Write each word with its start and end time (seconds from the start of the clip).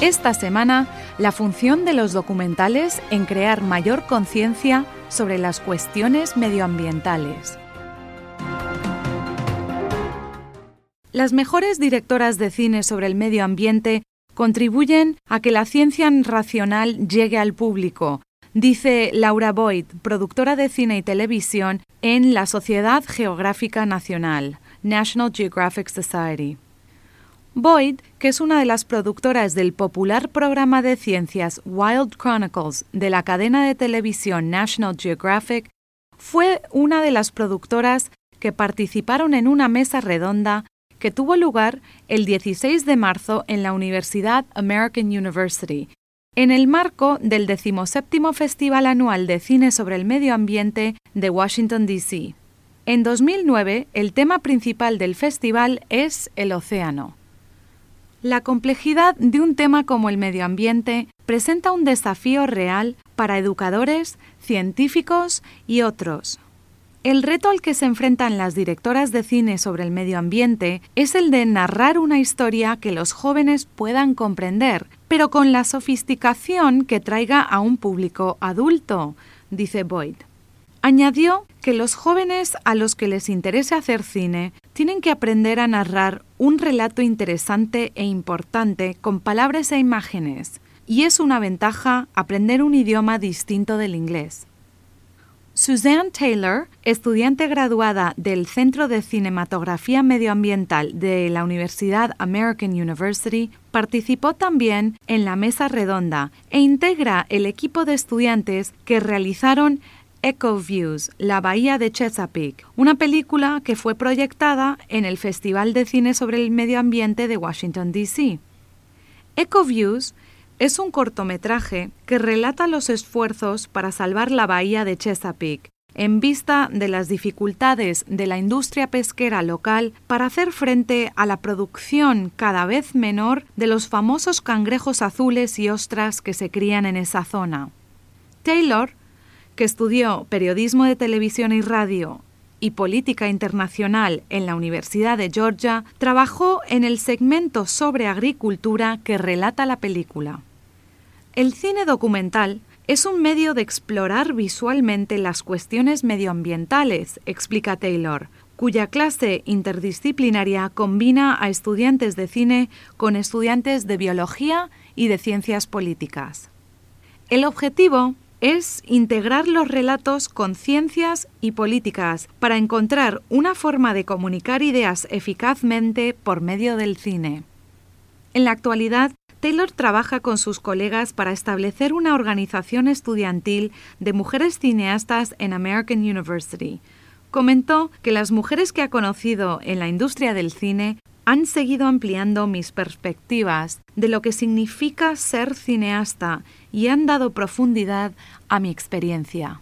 Esta 0.00 0.32
semana, 0.32 0.86
la 1.18 1.32
función 1.32 1.84
de 1.84 1.92
los 1.92 2.12
documentales 2.12 3.02
en 3.10 3.24
crear 3.24 3.62
mayor 3.62 4.06
conciencia 4.06 4.84
sobre 5.08 5.38
las 5.38 5.58
cuestiones 5.58 6.36
medioambientales. 6.36 7.58
Las 11.10 11.32
mejores 11.32 11.80
directoras 11.80 12.38
de 12.38 12.52
cine 12.52 12.84
sobre 12.84 13.08
el 13.08 13.16
medio 13.16 13.42
ambiente 13.42 14.04
contribuyen 14.34 15.16
a 15.28 15.40
que 15.40 15.50
la 15.50 15.64
ciencia 15.64 16.08
racional 16.22 17.08
llegue 17.08 17.38
al 17.38 17.52
público, 17.52 18.22
dice 18.54 19.10
Laura 19.12 19.50
Boyd, 19.50 19.86
productora 20.02 20.54
de 20.54 20.68
cine 20.68 20.98
y 20.98 21.02
televisión 21.02 21.82
en 22.02 22.34
la 22.34 22.46
Sociedad 22.46 23.02
Geográfica 23.04 23.84
Nacional, 23.84 24.60
National 24.84 25.32
Geographic 25.34 25.88
Society. 25.88 26.56
Boyd, 27.60 27.96
que 28.20 28.28
es 28.28 28.40
una 28.40 28.60
de 28.60 28.64
las 28.64 28.84
productoras 28.84 29.56
del 29.56 29.72
popular 29.72 30.28
programa 30.28 30.80
de 30.80 30.94
ciencias 30.94 31.60
Wild 31.64 32.14
Chronicles 32.16 32.84
de 32.92 33.10
la 33.10 33.24
cadena 33.24 33.66
de 33.66 33.74
televisión 33.74 34.48
National 34.48 34.96
Geographic, 34.96 35.68
fue 36.16 36.62
una 36.70 37.02
de 37.02 37.10
las 37.10 37.32
productoras 37.32 38.12
que 38.38 38.52
participaron 38.52 39.34
en 39.34 39.48
una 39.48 39.66
mesa 39.66 40.00
redonda 40.00 40.66
que 41.00 41.10
tuvo 41.10 41.34
lugar 41.34 41.80
el 42.06 42.26
16 42.26 42.86
de 42.86 42.96
marzo 42.96 43.44
en 43.48 43.64
la 43.64 43.72
Universidad 43.72 44.44
American 44.54 45.06
University, 45.06 45.88
en 46.36 46.52
el 46.52 46.68
marco 46.68 47.18
del 47.20 47.48
decimoséptimo 47.48 48.34
Festival 48.34 48.86
Anual 48.86 49.26
de 49.26 49.40
Cine 49.40 49.72
sobre 49.72 49.96
el 49.96 50.04
Medio 50.04 50.32
Ambiente 50.32 50.94
de 51.14 51.28
Washington, 51.28 51.86
D.C. 51.86 52.36
En 52.86 53.02
2009, 53.02 53.88
el 53.94 54.12
tema 54.12 54.38
principal 54.38 54.98
del 54.98 55.16
festival 55.16 55.84
es 55.88 56.30
el 56.36 56.52
océano. 56.52 57.17
La 58.22 58.40
complejidad 58.40 59.14
de 59.14 59.40
un 59.40 59.54
tema 59.54 59.86
como 59.86 60.08
el 60.08 60.18
medio 60.18 60.44
ambiente 60.44 61.06
presenta 61.24 61.70
un 61.70 61.84
desafío 61.84 62.48
real 62.48 62.96
para 63.14 63.38
educadores, 63.38 64.18
científicos 64.40 65.44
y 65.68 65.82
otros. 65.82 66.40
El 67.04 67.22
reto 67.22 67.48
al 67.48 67.60
que 67.60 67.74
se 67.74 67.84
enfrentan 67.84 68.36
las 68.36 68.56
directoras 68.56 69.12
de 69.12 69.22
cine 69.22 69.56
sobre 69.56 69.84
el 69.84 69.92
medio 69.92 70.18
ambiente 70.18 70.82
es 70.96 71.14
el 71.14 71.30
de 71.30 71.46
narrar 71.46 71.96
una 71.96 72.18
historia 72.18 72.76
que 72.76 72.90
los 72.90 73.12
jóvenes 73.12 73.66
puedan 73.66 74.14
comprender, 74.14 74.88
pero 75.06 75.30
con 75.30 75.52
la 75.52 75.62
sofisticación 75.62 76.84
que 76.86 76.98
traiga 76.98 77.40
a 77.40 77.60
un 77.60 77.76
público 77.76 78.36
adulto, 78.40 79.14
dice 79.50 79.84
Boyd. 79.84 80.16
Añadió 80.82 81.46
que 81.62 81.72
los 81.72 81.94
jóvenes 81.94 82.56
a 82.64 82.74
los 82.74 82.96
que 82.96 83.06
les 83.06 83.28
interese 83.28 83.76
hacer 83.76 84.02
cine 84.02 84.52
tienen 84.78 85.00
que 85.00 85.10
aprender 85.10 85.58
a 85.58 85.66
narrar 85.66 86.22
un 86.38 86.56
relato 86.56 87.02
interesante 87.02 87.90
e 87.96 88.04
importante 88.04 88.96
con 89.00 89.18
palabras 89.18 89.72
e 89.72 89.78
imágenes, 89.78 90.60
y 90.86 91.02
es 91.02 91.18
una 91.18 91.40
ventaja 91.40 92.06
aprender 92.14 92.62
un 92.62 92.74
idioma 92.74 93.18
distinto 93.18 93.76
del 93.76 93.96
inglés. 93.96 94.46
Suzanne 95.52 96.12
Taylor, 96.12 96.68
estudiante 96.84 97.48
graduada 97.48 98.14
del 98.16 98.46
Centro 98.46 98.86
de 98.86 99.02
Cinematografía 99.02 100.04
Medioambiental 100.04 101.00
de 101.00 101.28
la 101.28 101.42
Universidad 101.42 102.12
American 102.18 102.70
University, 102.70 103.50
participó 103.72 104.34
también 104.34 104.96
en 105.08 105.24
la 105.24 105.34
mesa 105.34 105.66
redonda 105.66 106.30
e 106.50 106.60
integra 106.60 107.26
el 107.30 107.46
equipo 107.46 107.84
de 107.84 107.94
estudiantes 107.94 108.72
que 108.84 109.00
realizaron 109.00 109.80
Echo 110.22 110.58
Views, 110.58 111.12
La 111.18 111.40
Bahía 111.40 111.78
de 111.78 111.92
Chesapeake, 111.92 112.66
una 112.76 112.96
película 112.96 113.60
que 113.62 113.76
fue 113.76 113.94
proyectada 113.94 114.76
en 114.88 115.04
el 115.04 115.16
Festival 115.16 115.72
de 115.72 115.84
Cine 115.84 116.12
sobre 116.12 116.42
el 116.42 116.50
Medio 116.50 116.80
Ambiente 116.80 117.28
de 117.28 117.36
Washington, 117.36 117.92
D.C. 117.92 118.40
Echo 119.36 119.64
Views 119.64 120.14
es 120.58 120.80
un 120.80 120.90
cortometraje 120.90 121.90
que 122.04 122.18
relata 122.18 122.66
los 122.66 122.90
esfuerzos 122.90 123.68
para 123.68 123.92
salvar 123.92 124.32
la 124.32 124.48
bahía 124.48 124.84
de 124.84 124.96
Chesapeake, 124.96 125.68
en 125.94 126.18
vista 126.18 126.68
de 126.72 126.88
las 126.88 127.08
dificultades 127.08 128.04
de 128.08 128.26
la 128.26 128.38
industria 128.38 128.88
pesquera 128.88 129.42
local 129.42 129.92
para 130.08 130.26
hacer 130.26 130.50
frente 130.50 131.12
a 131.14 131.26
la 131.26 131.36
producción 131.36 132.32
cada 132.34 132.66
vez 132.66 132.96
menor 132.96 133.44
de 133.54 133.68
los 133.68 133.86
famosos 133.86 134.40
cangrejos 134.40 135.00
azules 135.00 135.60
y 135.60 135.70
ostras 135.70 136.20
que 136.20 136.34
se 136.34 136.50
crían 136.50 136.86
en 136.86 136.96
esa 136.96 137.24
zona. 137.24 137.70
Taylor 138.42 138.97
que 139.58 139.64
estudió 139.64 140.24
periodismo 140.28 140.84
de 140.84 140.94
televisión 140.94 141.50
y 141.50 141.62
radio 141.62 142.20
y 142.60 142.70
política 142.70 143.28
internacional 143.28 144.22
en 144.30 144.46
la 144.46 144.54
Universidad 144.54 145.18
de 145.18 145.32
Georgia, 145.32 145.84
trabajó 145.98 146.60
en 146.68 146.84
el 146.84 147.00
segmento 147.00 147.66
sobre 147.66 148.06
agricultura 148.06 149.00
que 149.02 149.18
relata 149.18 149.66
la 149.66 149.80
película. 149.80 150.42
El 151.34 151.54
cine 151.54 151.86
documental 151.86 152.60
es 152.86 153.04
un 153.04 153.20
medio 153.20 153.52
de 153.52 153.62
explorar 153.62 154.32
visualmente 154.32 155.18
las 155.18 155.42
cuestiones 155.42 156.04
medioambientales, 156.04 157.18
explica 157.26 157.76
Taylor, 157.76 158.28
cuya 158.54 158.86
clase 158.86 159.42
interdisciplinaria 159.44 160.70
combina 160.72 161.36
a 161.40 161.48
estudiantes 161.48 162.14
de 162.14 162.28
cine 162.28 162.70
con 162.96 163.16
estudiantes 163.16 163.88
de 163.88 163.96
biología 163.96 164.70
y 164.94 165.08
de 165.08 165.18
ciencias 165.18 165.66
políticas. 165.66 166.48
El 167.28 167.44
objetivo 167.44 168.14
es 168.40 168.82
integrar 168.86 169.48
los 169.48 169.68
relatos 169.68 170.28
con 170.28 170.54
ciencias 170.54 171.28
y 171.40 171.52
políticas 171.52 172.28
para 172.38 172.56
encontrar 172.56 173.22
una 173.28 173.54
forma 173.54 173.94
de 173.94 174.04
comunicar 174.04 174.62
ideas 174.62 175.08
eficazmente 175.10 176.14
por 176.14 176.40
medio 176.40 176.76
del 176.76 176.96
cine. 176.96 177.42
En 178.34 178.44
la 178.44 178.52
actualidad, 178.52 179.12
Taylor 179.40 179.70
trabaja 179.70 180.20
con 180.20 180.38
sus 180.38 180.60
colegas 180.60 181.12
para 181.12 181.32
establecer 181.32 181.92
una 181.92 182.14
organización 182.14 182.88
estudiantil 182.88 183.72
de 184.00 184.12
mujeres 184.12 184.58
cineastas 184.58 185.34
en 185.38 185.52
American 185.52 185.98
University. 185.98 186.80
Comentó 187.30 187.90
que 188.02 188.12
las 188.12 188.30
mujeres 188.30 188.72
que 188.72 188.82
ha 188.82 188.90
conocido 188.90 189.60
en 189.62 189.78
la 189.78 189.88
industria 189.88 190.34
del 190.34 190.50
cine 190.50 190.98
han 191.28 191.44
seguido 191.44 191.86
ampliando 191.86 192.46
mis 192.46 192.72
perspectivas 192.72 193.82
de 193.96 194.08
lo 194.08 194.22
que 194.22 194.32
significa 194.32 195.14
ser 195.14 195.54
cineasta 195.54 196.42
y 196.72 196.88
han 196.88 197.04
dado 197.04 197.34
profundidad 197.34 198.12
a 198.48 198.60
mi 198.60 198.70
experiencia. 198.70 199.60